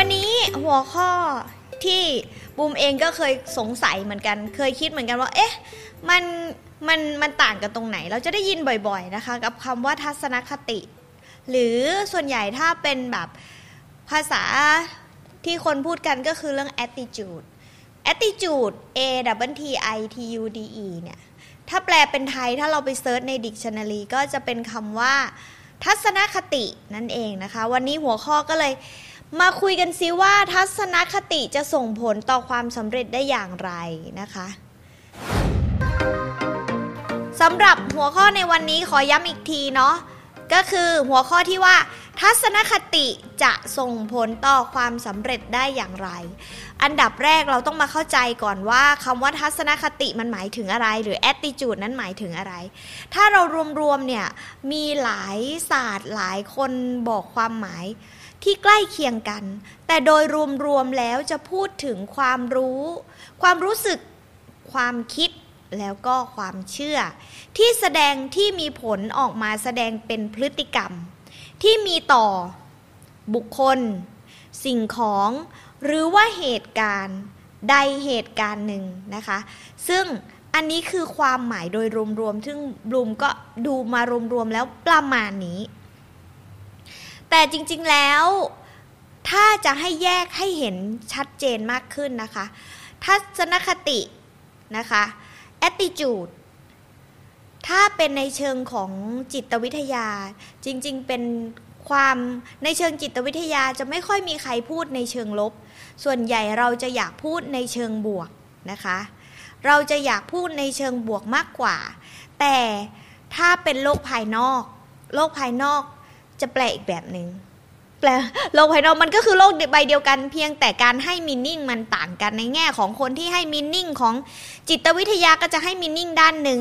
[0.00, 1.10] วันนี้หัวข้อ
[1.84, 2.02] ที่
[2.56, 5.52] บูมเองก็เคยสงสัยเหมือนกัน เคยคิดเหมือนกันว่า เอ๊ะ
[6.10, 6.22] มัน
[6.88, 10.80] มันมันต่างกันตรงไหน เราจะได้ยินบ่อยๆนะคะ กับคำว่าทัศนคติ
[11.50, 11.78] หรือ
[12.12, 13.28] ส่วนใหญ่ถ้าเป็นแบบ
[14.10, 14.42] ภาษา
[15.44, 17.44] ที่คนพูดกันก็คือเรื่อง attitude
[18.12, 19.00] attitude a
[19.42, 19.64] w t
[19.96, 21.20] i t u d e เนี่ย
[21.68, 25.14] ถ้าแปลเป็นไทยถ้าเราไปเซิร์ชใน dictionary ก็จะเป็นคำว่า
[25.84, 28.72] ทัศนคตินั่นเองนะคะ วันนี้หัวข้อก็เลย
[29.40, 33.70] มาคุยกันซิว่าทัศนคติจะส่งผลต่อความสำเร็จได้อย่างไร
[34.20, 34.46] นะคะ
[37.40, 39.94] สำหรับหัวข้อในวันนี้ขอย้ำอีกทีเนาะ
[40.52, 41.76] ก็คือหัวข้อที่ว่า
[42.20, 43.06] ทัศนคติ
[43.42, 46.10] จะส่งผลต่อความสำเร็จได้อย่างไร
[46.82, 52.54] อันดับแรกเราต้องมาเข้าใจก่อนว่าคำว่าทัศนคติมันหมายถึงอะไร หรือ attitude นั้นหมายถึงอะไร
[53.14, 53.42] ถ้าเรา
[53.80, 54.26] รวมๆเนี่ย
[54.72, 55.38] มีหลาย
[55.70, 56.70] ศาสตร์หลายคน
[57.08, 57.86] บอกความหมาย
[58.42, 59.44] ที่ใกล้เคียงกัน
[59.86, 60.22] แต่โดย
[60.66, 62.82] รวมๆแล้วจะพูดถึงความรู้
[63.42, 63.98] ความรู้สึก
[64.72, 65.30] ความคิด
[65.78, 66.98] แล้วก็ความเชื่อ
[67.56, 70.92] ที่แสดงที่มีผลออกมาแสดงเป็นพฤติกรรม
[71.62, 72.26] ที่มีต่อ
[73.34, 73.78] บุคคล
[74.64, 75.30] สิ่งของ
[75.84, 77.18] หรือว่าเหตุการณ์
[77.70, 79.38] ใดเหตุการณ์หนึ่งนะคะ
[79.88, 80.04] ซึ่ง
[80.54, 81.86] อันนี้คือความหมายโดย
[82.20, 83.30] รวมๆซึ่งบลูมก็
[83.66, 84.00] ดูมา
[84.32, 85.60] รวมๆแล้วประมาณนี้
[87.30, 88.24] แต่จริงๆแล้ว
[89.30, 90.76] ถ้าจะให้แยกให้เห็น
[91.12, 92.44] ชัดเจนมากขึ้นนะคะ
[93.04, 94.00] ทัศนคติ
[94.76, 95.02] นะคะ
[95.68, 96.30] attitude
[97.68, 98.90] ถ้าเป็นในเชิงของ
[99.32, 100.06] จิตวิทยา
[100.64, 101.22] จริงๆเป็น
[101.88, 102.16] ความ
[102.64, 105.52] ในเชิงจิตวิทยาจะไม่ค่อยมีใครพูดในเชิงลบ
[106.04, 108.30] ส่วนใหญ่เราจะอยากพูดในเชิงบวก
[108.70, 108.98] นะคะ
[109.66, 111.76] เราจะอยากพูดในเชิงบวกมากกว่า
[112.40, 112.56] แต่
[113.34, 114.62] ถ้าเป็นโลกภายนอก
[115.14, 115.82] โลกภายนอก
[116.40, 117.28] จะแปลอีกแบบหนึง่ง
[118.00, 118.10] แปล
[118.54, 124.14] โลกภายนอกมันก็คือโลกใบเดียวกันเพียงแต่การให้มินนิ่งมันต่างกันในแง่ของคนที่ให้มินนิ่งของ
[124.68, 126.60] จิตวิทยาก็จะให้มินนิ่งด้านหนึ่ง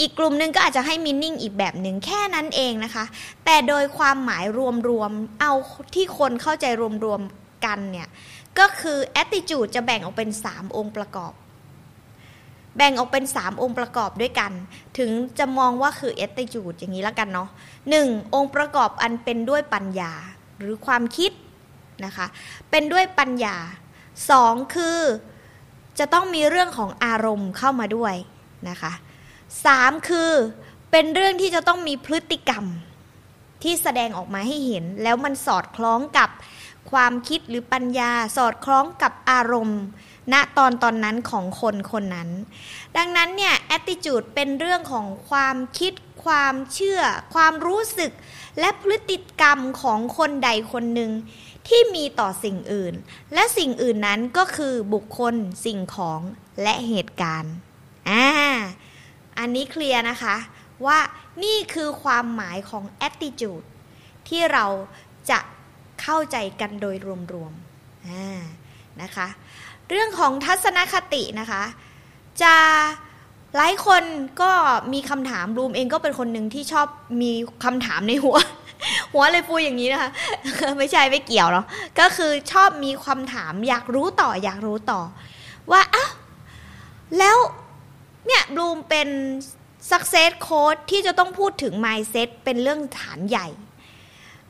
[0.00, 3.04] อีกกลุ่มหนึ่งก็อาจจะให้มินนิ่งอีกแบบหนึ่งแค่นั้นเองนะคะ
[3.44, 4.44] แต่โดยความหมาย
[4.88, 5.52] รวมๆเอา
[5.94, 6.66] ที่คนเข้าใจ
[7.04, 8.08] รวมๆกันเนี่ย
[8.58, 11.32] ก็คือ attitude จะแบ่งออกเป็น 3 องค์ประกอบ
[12.76, 14.52] แบ่งออกเป็น 3 องค์ประกอบด้วยกัน
[14.98, 17.48] ถึงจะมองว่าคือ attitude อย่างนี้แล้วกันเนาะ
[17.90, 20.12] หนึ่งองค์ประกอบอันเป็นด้วยปัญญา
[20.58, 21.32] หรือความคิด
[22.04, 22.26] นะคะ
[22.70, 23.56] เป็นด้วยปัญญา
[24.30, 25.00] สองคือ
[25.98, 28.14] จะต้องมีเรื่องของอารมณ์เข้ามาด้วย
[28.68, 28.92] นะคะ
[29.66, 30.30] สามคือ
[30.90, 32.64] เป็นเรื่องที่จะต้องมีพฤติกรรม
[33.62, 36.30] ที่แสดงออกมาให้เห็น แล้วมันสอดคล้องกับ
[36.90, 39.82] ความคิดหรือปัญญา สอดคล้องกับอารมณ์
[40.32, 42.30] ณตอนตอนนั้นของคนคนนั้น
[42.96, 45.92] ดังนั้นเนี่ย attitude เป็นเรื่องของความคิด
[46.24, 47.00] ความเชื่อ
[47.34, 48.12] ความรู้สึก
[48.60, 51.10] และพฤติกรรมของคนใดคนหนึ่ง
[51.68, 52.94] ที่มีต่อสิ่งอื่น
[53.34, 55.34] และสิ่งอื่นนั้นก็คือบุคคล
[55.64, 56.20] สิ่งของ
[56.62, 57.54] และเหตุการณ์
[58.10, 58.26] อ่า
[59.38, 60.36] อันนี้เคลียร์นะคะ
[60.86, 60.98] ว่า
[61.44, 63.66] นี่คือความหมายของ attitude
[64.28, 64.66] ที่เรา
[65.30, 65.38] จะ
[66.02, 66.96] เข้าใจกันโดย
[67.32, 68.40] รวมๆอ่า
[69.02, 69.28] นะคะ
[69.92, 71.62] เรื่องของทัศนคตินะคะ
[72.42, 72.54] จะ
[73.56, 74.04] หลายคน
[74.42, 74.52] ก็
[74.92, 76.86] มีคำถามรูมเองก็เป็นคนหนึ่งที่ชอบ
[77.22, 77.32] มี
[77.64, 78.36] คำถามในหัว
[79.12, 80.10] หัวเลยฟูอย่างนี้นะคะ
[80.78, 81.66] ไม่ใช่ไม่เกี่ยวเนาะ
[82.00, 85.00] ก็คือชอบมีคำถามอยากรู้ต่ออยากรู้ต่อ
[85.72, 86.06] ว่าอ้า
[87.18, 87.36] แล้ว
[88.26, 89.08] เนี่ยบลูมเป็น
[89.90, 93.46] success coach ที่จะต้องพูดถึง mindset เป็นเรื่องฐานใหญ่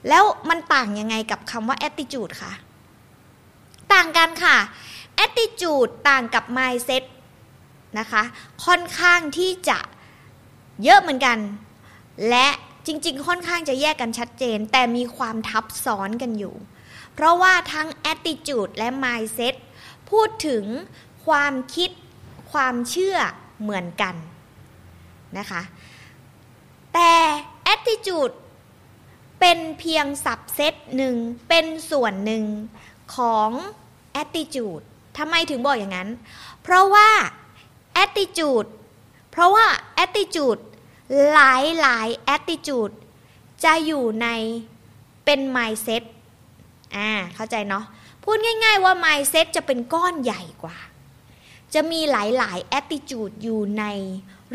[0.08, 2.52] แล้วมันต่างยังไงกับคำว่า attitude คะ
[3.92, 4.56] ต่างกันค่ะ
[5.24, 7.04] attitude ต่างกับ mindset
[7.98, 8.22] นะคะ
[8.66, 9.78] ค่อนข้างที่จะ
[10.82, 11.38] เยอะเหมือนกัน
[12.28, 12.48] และ
[12.86, 16.54] จริง ๆ ค่อนข้างจะแยกกันชัดเจน แต่มีความทับซ้อนกันอยู่
[17.14, 19.54] เพราะว่าทั้ง attitude และ mindset
[20.10, 20.64] พูดถึง
[21.26, 21.90] ความคิด
[22.52, 23.16] ความเชื่อ
[23.60, 24.14] เหมือนกัน
[25.38, 25.62] นะคะ
[26.94, 27.12] แต่
[27.74, 28.34] attitude
[29.40, 31.16] เป็นเพียงสับเซตหนึ่ง
[31.48, 32.44] เป็นส่วนหนึ่ง
[33.16, 33.50] ของ
[34.22, 34.84] attitude
[35.18, 36.08] ทำไมถึงบอกอย่างนั้น
[36.62, 37.08] เพราะว่า
[38.04, 38.68] attitude
[39.30, 39.66] เพราะว่า
[40.04, 40.62] attitude
[41.32, 42.94] หลายหลาย attitude
[43.64, 44.28] จะอยู่ใน
[45.24, 46.02] เป็น mindset
[46.96, 47.84] อ่า เข้าใจเนาะ
[48.22, 50.76] พูดง่าย ๆว่า mindset จะเป็นก้อนใหญ่กว่า
[51.74, 53.84] จะมีหลายๆ attitude อยู่ใน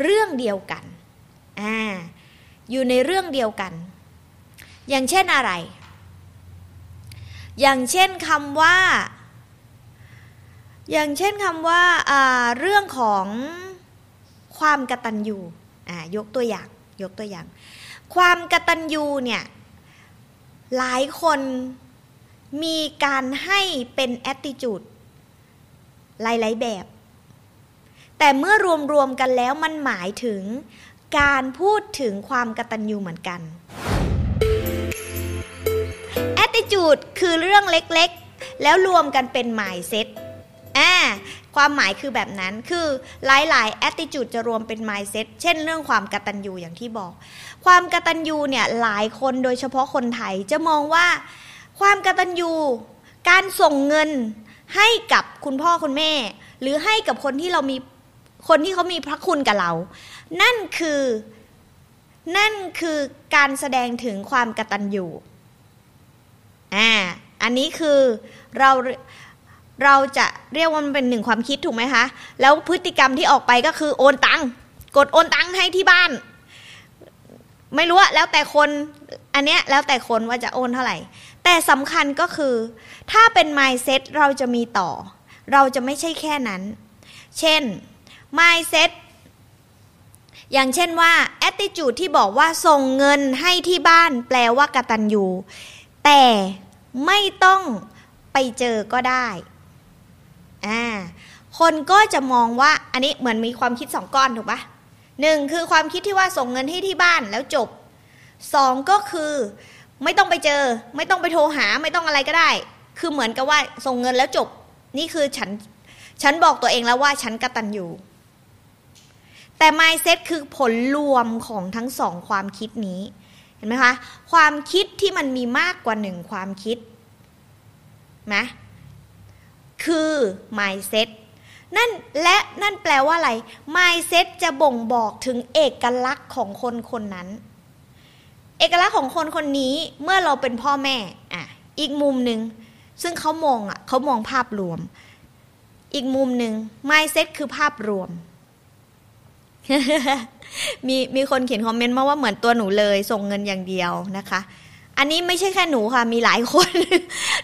[0.00, 0.84] เรื่องเดียวกัน
[1.60, 1.76] อ่า
[2.70, 3.72] อยู่ในเรื่องเดียวกัน
[4.88, 5.52] อย่างเช่นอะไร
[7.60, 8.76] อย่างเช่นคำว่า
[10.92, 11.82] อย่างเช่นคำว่า
[12.58, 13.26] เรื่องของ
[14.58, 15.38] ความกตัญญู
[16.16, 16.68] ยกตัวอย่าง
[17.02, 17.46] ยกตัวอย่าง
[18.14, 19.42] ความกตัญญูเนี่ย
[20.76, 21.40] หลายคน
[22.62, 23.60] มีการให้
[23.94, 24.82] เป็นแอตติจูด
[26.22, 26.84] หลาย ๆ แบบ
[28.18, 28.54] แต่เมื่อ
[28.92, 30.42] รวม ๆ กันแล้วมันหมายถึง
[31.18, 33.40] การพูดถึงความกตัญญูเหมือนกัน
[36.36, 40.08] แอตติจูดคือเรื่องเล็ก ๆ แล้วรวมกันเป็นหมายเซ็ต
[40.78, 40.92] อ่า
[41.56, 42.86] ความหมายคือแบบนั้นคือ
[43.26, 47.12] หลายๆ attitude จะรวมเป็น mindset เช่นเรื่องความกตัญญูอย่างที่บอก
[47.64, 51.06] ความกตัญญูเนี่ยหลายคนโดยเฉพาะคนไทยจะมองว่า
[51.80, 52.52] ความกตัญญู
[53.30, 54.10] การส่งเงิน
[54.76, 56.12] ให้กับคุณพ่อคุณแม่
[56.60, 57.76] หรือให้กับคนที่เรามี
[58.48, 59.72] คนที่เขามีพระคุณกับเรา
[60.42, 61.02] นั่นคือ
[62.36, 62.98] นั่นคือ
[63.36, 65.06] การแสดงถึงความกตัญญู
[66.76, 66.90] อ่า
[67.42, 68.00] อันนี้คือ
[68.58, 68.70] เรา
[69.84, 72.04] เราจะเรียกว่ามันเป็นหนึ่งความคิดถูกไหมคะ
[72.40, 74.42] แล้วพฤติกรรมที่ออกไปก็คือโอนตัง
[74.96, 76.10] กดโอนตังให้ที่บ้าน
[77.76, 78.68] ไม่รู้อะแล้วแต่คน
[79.34, 80.96] อันเนี้ยแล้วแต่คนว่าจะโอนเท่าไหร่
[81.44, 82.54] แต่สำคัญก็คือ
[83.12, 84.90] ถ้าเป็น mindset เราจะมีต่อ
[85.52, 86.62] เราจะไม่ใช่แค่นั้น
[87.38, 87.62] เช่น
[88.38, 88.90] mindset
[90.52, 91.12] อย่างเช่นว่า
[91.48, 95.26] attitude ที่บอกว่าส่งเงินให้ที่บ้านแปลว่ากตัญญู
[96.04, 96.22] แต่
[97.06, 97.62] ไม่ต้อง
[98.32, 99.26] ไปเจอก็ได้
[100.66, 100.82] อ่า
[101.58, 104.60] คนก็จะมองว่าอันนี้เหมือนมีความคิดสองก้อนถูกปะ
[105.20, 107.68] หนึ่งคือความคิดที่ว่าส่งเงินให้ที่บ้านแล้วจบ
[108.54, 109.32] สองก็คือ
[110.04, 110.62] ไม่ต้องไปเจอ
[110.96, 112.50] ไม่ต้องไปโทรหาไม่ต้องอะไรก็ได้
[112.98, 114.48] คือเหมือนกับว่าส่งเงินแล้วจบ
[114.98, 115.50] นี่คือฉัน
[116.22, 117.90] ฉันบอกตัวเองแล้วว่าฉันกระตันอยู่
[119.58, 123.00] แต่ mindset คือผลรวมของทั้งสองความคิดนี้
[123.56, 123.92] เห็นไหมคะ
[124.32, 126.78] ความคิดที่มันมีมากกว่าหนึ่งความคิด
[128.34, 128.44] นะ
[129.84, 130.12] คือ
[130.58, 131.08] mindset
[131.76, 131.90] นั่น
[132.22, 133.30] และนั่นแปลว่าอะไร
[133.76, 137.28] mindset จะบ่งบอกถึงเอกลักษณ์ของคนคนนั้น
[138.58, 140.96] เอกลักษณ์ของคนคนนี้เมื่อเราเป็นพ่อแม่
[141.32, 141.44] อะ
[141.80, 142.40] อีกมุมหนึ่ง
[143.02, 144.78] ซึ่งเขามองอะเขามองภาพรวม
[145.94, 146.52] อีกมุมหนึ่ง
[146.90, 148.10] mindset คือภาพรวม
[150.86, 154.40] มีมีคนเขียนคอมเมนต์มาว่าเหมือนตัวหนูเลยส่งเงินอย่างเดียวนะคะ
[154.98, 156.70] อันนี้ไม่ใช่แค่หนูค่ะ มีหลายคน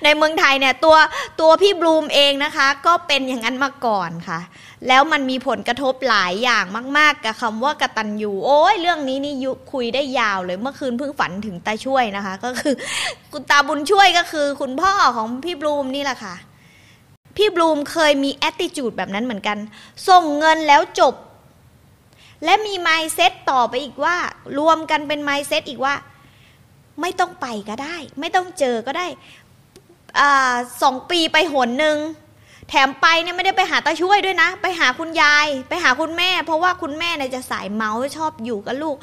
[0.04, 0.96] ในเมืองไทยเนี่ยตัว
[1.40, 4.40] ตัวพี่บลูมเองนะคะ ก็เป็นอย่างนั้นมาก่อนค่ะ
[4.88, 6.64] แล้วมันมีผลกระทบหลายอย่าง
[6.98, 12.74] มาก ๆ กับคำว่ากระตันยูโอ้ยเรื่องนี้นี่ยุคุยได้ยาวเลยเมื่อคืนเพิ่งฝันถึงตาช่วยนะคะ ก็คือ
[13.32, 16.34] คุณตาบุญช่วยก็คือ คุณพ่อของพี่บลูมนี่แหละค่ะ
[17.36, 19.58] พี่บลูมเคยมีแอตติจูดแบบนั้นเหมือนกัน
[20.08, 21.14] ส่งเงินแล้วจบ
[22.44, 24.16] และมี mindset ต่อไปอีกว่า
[24.58, 25.94] รวมกันเป็น mindset อีกว่า
[27.00, 29.06] ไม่ต้องไปก็ได้ ไม่ต้องเจอก็ได้
[30.18, 30.20] อ
[30.82, 31.98] สองปีไปหนหนึ่ง
[32.68, 38.96] แถมไปเนี่ยไม่ได้ไปหาตาช่วยด้วยนะ ไปหาคุณยาย ไปหาคุณแม่ เพราะว่าคุณแม่เนี่ยจะสายเมาส์ชอบอยู่กับลูก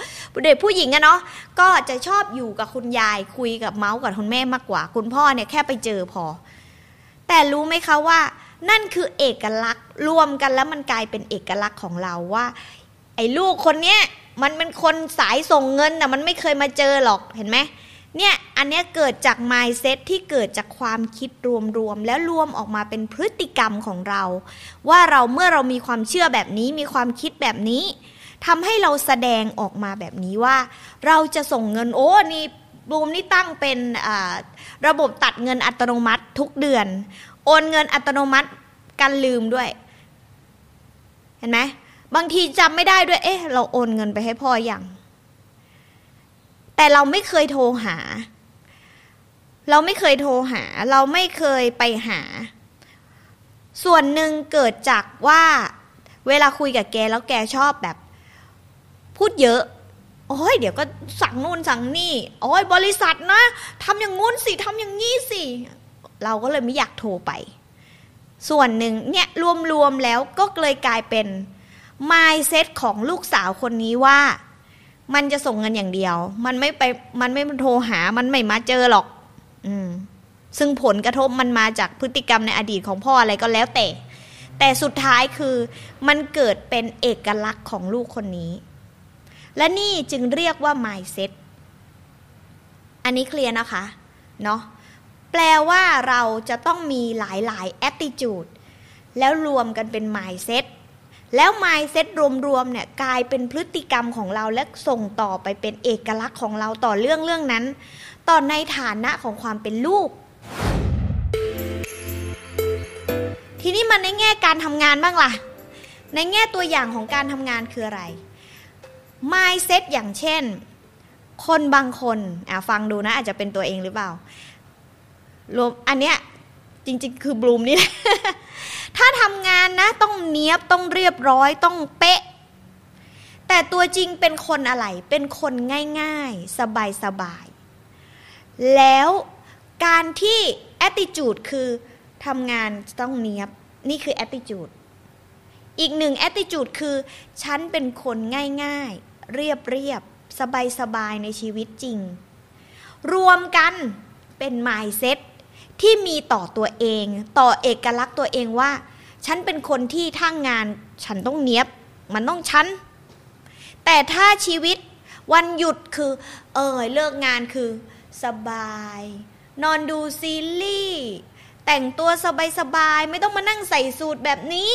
[0.44, 1.20] เด็กผู้หญิงอะเนาะ
[1.60, 6.26] ก็จะชอบอยู่กับคุณยาย คุยกับเมาส์กับคุณแม่มากกว่า คุณพ่อเนี่ยแค่ไปเจอพอ
[7.28, 8.20] แต่รู้ไหมคะว่า
[8.70, 12.46] นั่นคือเอกลักษณ์รวมกันแล้วมันกลายเป็นเอกลักษณ์ของเราว่า
[13.16, 14.02] ไอ้ลูกคนเนี้ย
[14.44, 17.58] มันเป็นคนสายส่งเงินนะมันไม่เคยมาเจอหรอกเห็นไหม
[18.18, 21.30] เนี่ยอันนี้เกิดจาก mindset ที่เกิดจากความคิด
[21.78, 24.24] รวมๆแล้วรวมออกมาเป็นพฤติกรรมของเรา
[24.90, 27.84] ว่าเราเมื่อเรามีความเชื่อแบบนี้มีความคิดแบบนี้
[28.46, 30.58] ทำให้เราแสดงออกมาแบบนี้ว่า
[31.06, 32.44] เราจะส่งเงินโอ้นี่
[32.90, 33.78] บูมนี่ตั้งเป็น
[34.88, 36.88] ระบบตัดเงินอัตโนมัติทุกเดือน
[37.46, 38.50] โอนเงินอัตโนมัติ
[39.02, 39.70] กันลืมด้วย
[41.40, 41.60] เห็นไหม
[42.16, 44.84] บางทีจำไม่ได้ด้วย เอ๊ะ เราโอนเงินไปให้พ่ออย่าง
[46.82, 47.98] แต่เราไม่เคยโทรหา
[49.70, 52.22] เราไม่เคยโทรหา เราไม่เคยไปหา
[53.84, 55.44] ส่วนหนึ่งเกิดจากว่า
[56.28, 57.98] เวลาคุยกับแกแล้วแกชอบแบบ
[59.18, 59.62] พูดเยอะ
[60.28, 60.84] โอ้ยเดี๋ยวก็
[61.22, 63.42] สั่งนู่นสั่งนี่ โอ้ยบริษัทนะ
[63.84, 65.44] ทำอย่างงู้นสิทำอย่างงี้สิ
[66.24, 67.32] เราก็เลยไม่อยากโทรไป
[68.50, 69.28] ส่วนหนึ่งเนี่ย
[69.72, 71.28] รวมๆแล้วก็เลยกลายเป็น
[72.12, 74.20] mindset ของลูกสาวคนนี้ว่า
[75.16, 76.16] มันจะส่งเงินอย่างเดียว
[76.46, 76.84] มันไม่ไป
[77.22, 79.06] มันไม่โทรหา มันไม่มาเจอหรอก
[79.68, 79.88] อืม
[80.58, 83.88] ซึ่งผลกระทบมันมาจากพฤติกรรมในอดีตของพ่ออะไรก็แล้วแต่
[84.60, 85.56] แต่สุดท้ายคือ
[86.08, 88.52] มันเกิดเป็นเอกลักษณ์ของลูกคนนี้
[89.58, 91.32] และนี่จึงเรียกว่า mindset
[93.04, 93.84] อันนี้เคลียร์นะคะ
[94.44, 94.62] เนาะ
[95.32, 98.50] แปลว่าเราจะต้องมีหลายๆ attitude
[99.18, 100.66] แล้วรวมกันเป็น mindset
[101.36, 102.08] แล้ว mindset
[102.48, 107.64] รวมๆเนี่ยกลายเป็นพฤติกรรมของเราและส่งต่อไปเป็นเอกลักษณ์ของเราต่อเรื่องเรื่องนั้น
[108.30, 110.10] ต่อในฐานะของความเป็นลูก
[113.62, 115.32] ทีนี้มันในแง่การทำงานบ้างล่ะ
[116.16, 118.02] ในแง่ตัวอย่างของการทำงานคืออะไร
[119.34, 120.44] mindset อย่างเช่น
[121.46, 122.20] คนบางคน
[122.50, 124.10] อะฟังดูนะ อาจจะเป็นตัวเองหรือเปล่า
[125.58, 126.16] รวมอันเนี้ย
[126.86, 127.92] จริงๆ คือบลูมนี่แหละ
[128.98, 132.22] ถ้าทำงานนะต้องเนี้ยบต้องเรียบร้อยต้องเป๊ะ
[133.48, 135.54] แต่ตัวจริงเป็นคนอะไร เป็นคน
[136.02, 136.60] ง่ายๆ
[137.04, 139.10] สบายๆแล้ว
[139.86, 140.40] การที่
[140.88, 141.68] attitude คือ
[142.26, 142.70] ทำงาน
[143.02, 143.50] ต้องเนี้ยบ
[143.90, 144.72] นี่คือ attitude
[145.80, 146.96] อีกหนึ่ง attitude คือ
[147.44, 148.18] ฉันเป็นคน
[148.64, 150.02] ง่ายๆ เรียบเรียบ
[150.80, 152.00] สบายๆในชีวิตจริง
[153.14, 153.74] รวมกัน
[154.40, 155.20] เป็น mindset
[155.82, 157.06] ที่มีต่อตัวเอง
[157.40, 158.72] ต่อเอกลักษณ์ตัวเองว่า
[159.26, 160.66] ฉันเป็นคนที่ทั้งงาน
[161.06, 161.68] ฉันต้องเนี้ยบ
[162.14, 162.68] มันต้องฉัน
[163.86, 164.78] แต่ถ้าชีวิต
[165.34, 166.12] วันหยุดคือ
[166.54, 167.70] เออเลิกงานคือ
[168.24, 169.02] สบาย
[169.64, 171.08] นอนดูซีรีส์
[171.66, 172.10] แต่งตัว
[172.60, 174.72] สบายๆไม่ต้องมานั่งใส่สูตรแบบนี้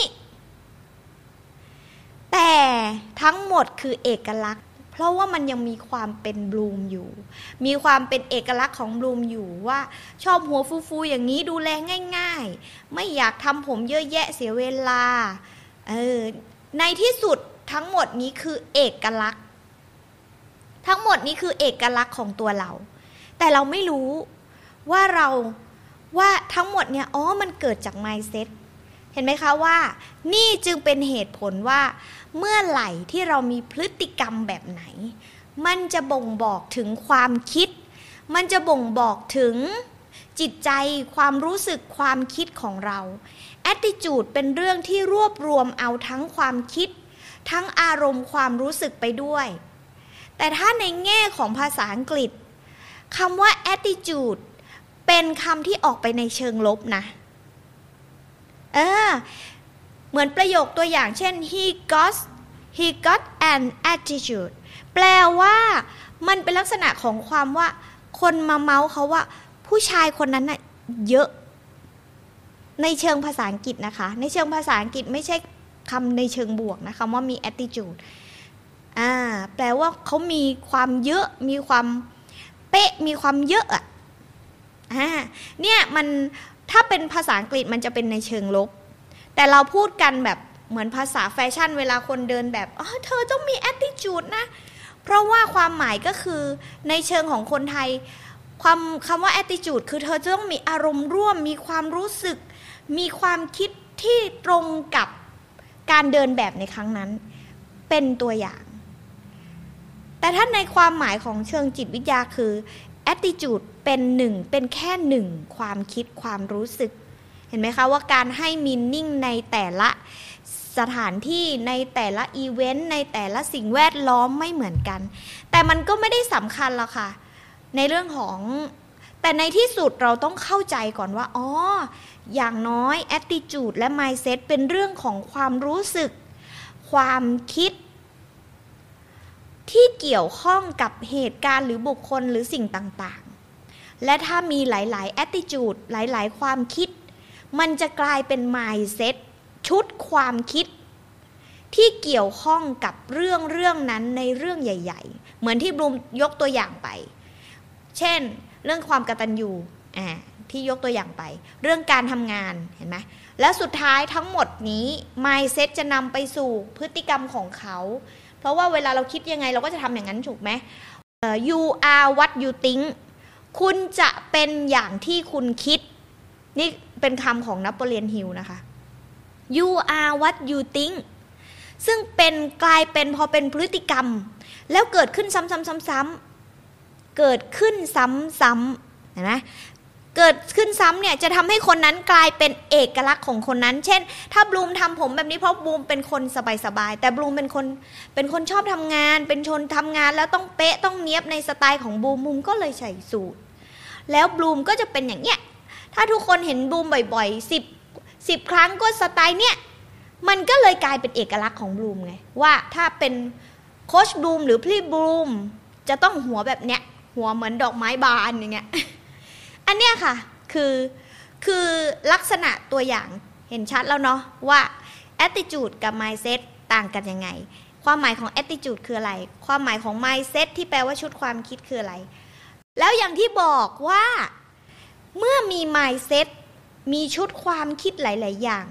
[2.32, 2.52] แต่
[3.22, 4.65] ทั้งหมดคือเอกลักษณ์
[4.96, 7.08] เพราะว่ามันยังมีความเป็นบลูมอยู่
[7.66, 9.80] มีความเป็นเอกลักษณ์ของบลูมอยู่ว่า
[10.24, 11.68] ชอบหัวฟูๆอย่างนี้ดูแล
[12.16, 15.04] ง่าย ๆ ไม่อยากทำผมเยอะแยะเสียเวลา
[15.88, 16.20] เออ
[16.78, 17.38] ในที่สุด
[17.72, 19.44] ทั้งหมดนี้คือเอกลักษณ์
[20.86, 22.70] ทั้งหมดนี้คือเอกลักษณ์ของตัวเรา
[23.38, 24.10] แต่เราไม่รู้
[24.90, 25.28] ว่าเรา
[26.18, 28.48] ว่าทั้งหมดเนี่ยอ๋อมันเกิดจาก mindset
[29.16, 29.78] เห็นไหมคะว่า
[30.34, 31.82] นี่จึงเป็นเหตุผลว่า
[32.38, 34.82] เมื่อไหร่ที่เรามีพฤติกรรมแบบไหน
[35.66, 37.68] มันจะบ่งบอกถึงความคิด
[38.34, 39.56] มันจะบ่งบอกถึง
[40.40, 40.70] จิตใจ
[41.14, 43.00] ความรู้สึกความคิดของเรา
[43.72, 46.88] attitude เป็นเรื่องที่รวบรวมเอาทั้งความคิด
[47.50, 49.46] ทั้งอารมณ์ความรู้สึกไปด้วย
[50.36, 52.30] แต่ถ้าในแง่ของภาษาอังกฤษ
[53.16, 54.40] คำว่า attitude
[55.06, 57.02] เป็นคำที่ออกไปในเชิงลบนะ
[58.76, 59.10] เออ
[60.10, 62.14] เหมือนประโยคตัวอย่างเช่น he got
[62.78, 64.52] he got an attitude
[64.94, 65.04] แปล
[65.40, 65.56] ว่า
[66.28, 67.68] มันเป็นลักษณะของความว่า
[68.20, 69.22] คนมาเมาส์เขาว่า
[69.66, 70.60] ผู้ชายคนนั้นน่ะ
[71.08, 71.28] เยอะ
[72.82, 75.36] ในเชิงภาษาอังกฤษนะคะ ในเชิงภาษาอังกฤษไม่ใช่
[75.90, 77.96] คำในเชิงบวกนะคำว่ามี attitude
[78.98, 79.12] อ่า
[79.56, 81.86] แปลว่าเขามีความเยอะ มีความ
[82.70, 83.84] เป๊ะ มีความเยอะอะ
[84.94, 85.08] อ่า
[85.62, 86.06] เนี่ยมัน
[86.78, 88.68] ถ้าเป็นภาษาอังกฤษมันจะเป็นในเชิงลบ
[89.34, 90.38] แต่เราพูดกันแบบ
[90.70, 94.44] เหมือนภาษาแฟชั่น เวลาคนเดินแบบอ๋อเธอต้องมี attitude นะ
[95.02, 96.42] เพราะว่าความหมายก็คือ
[96.88, 97.88] ในเชิงของคนไทย
[98.62, 102.38] ความคำว่า attitude คือเธอจะต้องมีอารมณ์ร่วม มีความรู้สึก
[102.98, 103.70] มีความคิด
[104.02, 104.64] ที่ตรง
[104.96, 105.08] กับ
[105.90, 107.10] การเดินแบบในครั้งนั้น
[107.88, 108.62] เป็นตัวอย่าง
[110.20, 112.52] แต่ถ้าในความหมายของเชิงจิตวิทยาคือ
[113.12, 116.90] attitude เป็นหนึ่งเป็นแค่หนึ่งความคิดความรู้สึก
[117.48, 119.88] เห็นไหมคะว่าการให้มินนิ่งในแต่ละ
[120.78, 125.00] สถานที่ในแต่ละอีเวนต์ในแต่ละสิ่งแวดล้อมไม่เหมือนกัน
[125.50, 127.08] แต่มันก็ไม่ได้สำคัญหรอกค่ะ
[127.76, 128.38] ในเรื่องของ
[129.20, 131.48] แต่ในที่สุดเราต้องเข้าใจก่อนว่าอ๋อ
[132.34, 136.10] อย่างน้อย attitude และ mindset เป็นเรื่องของความรู้สึก
[136.90, 137.22] ความ
[137.54, 137.72] คิด
[139.70, 146.88] ที่เกี่ยวข้องกับเหตุการณ์หรือบุคคลหรือสิ่งต่างๆ และถ้ามีหลายๆ attitude หลายๆ ความคิด
[147.58, 149.16] มันจะกลายเป็น mindset
[149.68, 150.66] ชุดความคิด
[151.74, 156.88] ที่เกี่ยวข้องกับเรื่องเรื่องนั้นในเรื่องใหญ่ ๆ เหมือนที่บลูมยกตัวอย่างไป
[157.98, 158.20] เช่น
[158.64, 159.50] เรื่องความกตัญญู
[159.98, 160.08] อ่า
[160.50, 161.22] ที่ยกตัวอย่างไป
[161.62, 162.96] เรื่องการทำงานเห็นไหม
[163.40, 164.86] แล้วสุดท้ายทั้งหมดนี้
[165.24, 167.78] mindset จะนำไปสู่พฤติกรรมของเขา
[168.46, 170.50] ราะว่าเวลาเราคิดยังไงเราก็จะทำอย่างนั้นถูกไหม
[171.48, 171.60] you
[171.94, 172.82] are what you think
[173.60, 175.80] คุณจะเป็นอย่างที่คุณคิด
[176.58, 176.68] นี่
[177.00, 178.58] เป็นคำของนโปเลียนฮิลนะคะ
[179.56, 180.94] you are what you think
[181.86, 182.34] ซึ่งเป็น
[182.64, 184.06] กลายเป็นพอเป็นพฤติกรรม
[184.72, 189.32] แล้วเกิดขึ้นซ้ำๆๆเกิดขึ้นซ้ำๆเห็นไหม
[190.16, 194.00] เกิดขึ้นซ้ำเนี่ยจะทำให้คนนั้นกลายเป็นเอกลักษณ์ของคนนั้น เช่น
[194.32, 196.22] ถ้าบลูมทำผมแบบนี้เพราะบลูมเป็นคน
[196.64, 197.66] สบายๆแต่บลูมเป็นคน
[198.14, 203.38] เป็นคนชอบทำงาน เป็นชนทำงานแล้วต้องเป๊ะต้องเนี้ยบในสไตล์ของบลูมบลูมก็เลยใส่สูตร
[204.12, 205.38] แล้วบลูมก็จะเป็นอย่างเนี้ย
[205.94, 207.62] ถ้าทุกคนเห็นบลูมบ่อยๆสิบ
[208.28, 209.54] สิบครั้งก็สไตล์เนี้ย
[210.28, 213.14] มันก็เลยกลายเป็นเอกลักษณ์ของบลูมไงว่าถ้าเป็น
[213.88, 215.30] โคชบลูมหรือพี่บลูม
[215.88, 216.80] จะต้องหัวแบบเนี้ย
[217.16, 218.66] หัวเหมือนดอกไม้บานอย่างเงี้ย
[219.66, 220.14] อันเนี้ยค่ะ
[220.52, 220.74] คือ
[221.44, 221.66] คือ
[222.12, 223.08] ลักษณะตัวอย่าง
[223.50, 224.60] เห็นชัดแล้วเนาะว่า
[225.26, 226.40] attitude กับ mindset
[226.72, 227.28] ต่างกันยังไง
[227.84, 229.12] ความหมายของ attitude คืออะไร
[229.46, 231.94] ความหมายของ mindset ที่แปลว่าชุดความคิดคืออะไร
[232.78, 234.04] แล้วอย่างที่บอกว่า
[235.18, 236.26] เมื่อมี mindset
[236.92, 238.64] มีชุดความคิดหลาย ๆ อย่าง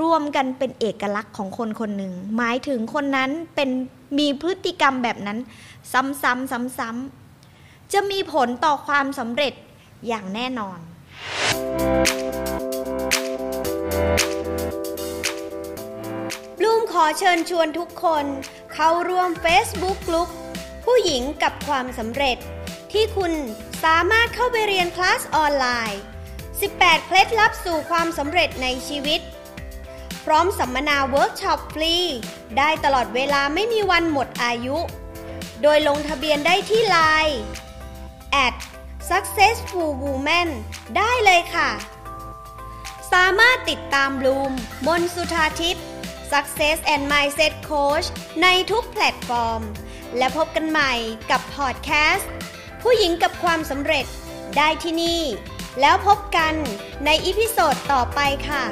[0.00, 3.70] รวมกันเป็นเอกลักษณ์ของคนคนหนึ่ง หมายถึงคนนั้นเป็น
[4.18, 5.38] มีพฤติกรรมแบบนั้น
[5.92, 9.54] ซ้ำๆซ้ำๆจะมีผลต่อความสำเร็จ
[10.06, 10.78] อย่างแน่นอน
[16.58, 18.24] บลูมขอเชิญชวนทุกคน
[18.74, 20.28] เข้าร่วม Facebook กลุ่ม
[20.84, 22.36] ผู้หญิงกับความสำเร็จ
[22.92, 23.32] ที่คุณ
[23.84, 26.00] สามารถเข้าไปเรียนคลาสออนไลน์
[26.50, 29.20] 18 เคล็ดลับสู่ความสำเร็จในชีวิต
[30.24, 31.94] พร้อมสัมมนาเวิร์กช็อปฟรี
[32.58, 34.76] ได้ตลอดเวลาไม่มีวันหมดอายุ
[35.62, 37.38] โดยลงทะเบียนได้ที่ไลน์
[38.46, 38.54] at
[39.10, 40.48] successful woman
[40.96, 41.70] ได้เลยค่ะ
[43.12, 44.52] สามารถติดตามบลูม
[44.86, 45.84] บนสุธาทิพย์
[46.32, 48.06] Success and Mindset Coach
[48.42, 49.62] ในทุกแพลตฟอร์ม
[50.16, 50.92] และพบกันใหม่
[51.30, 52.30] กับพอดแคสต์
[52.82, 54.06] ผู้หญิงกับความสำเร็จ
[54.56, 55.22] ได้ที่นี่
[55.80, 56.54] แล้วพบกัน
[57.04, 58.64] ใน episode ต่อไปค่ะ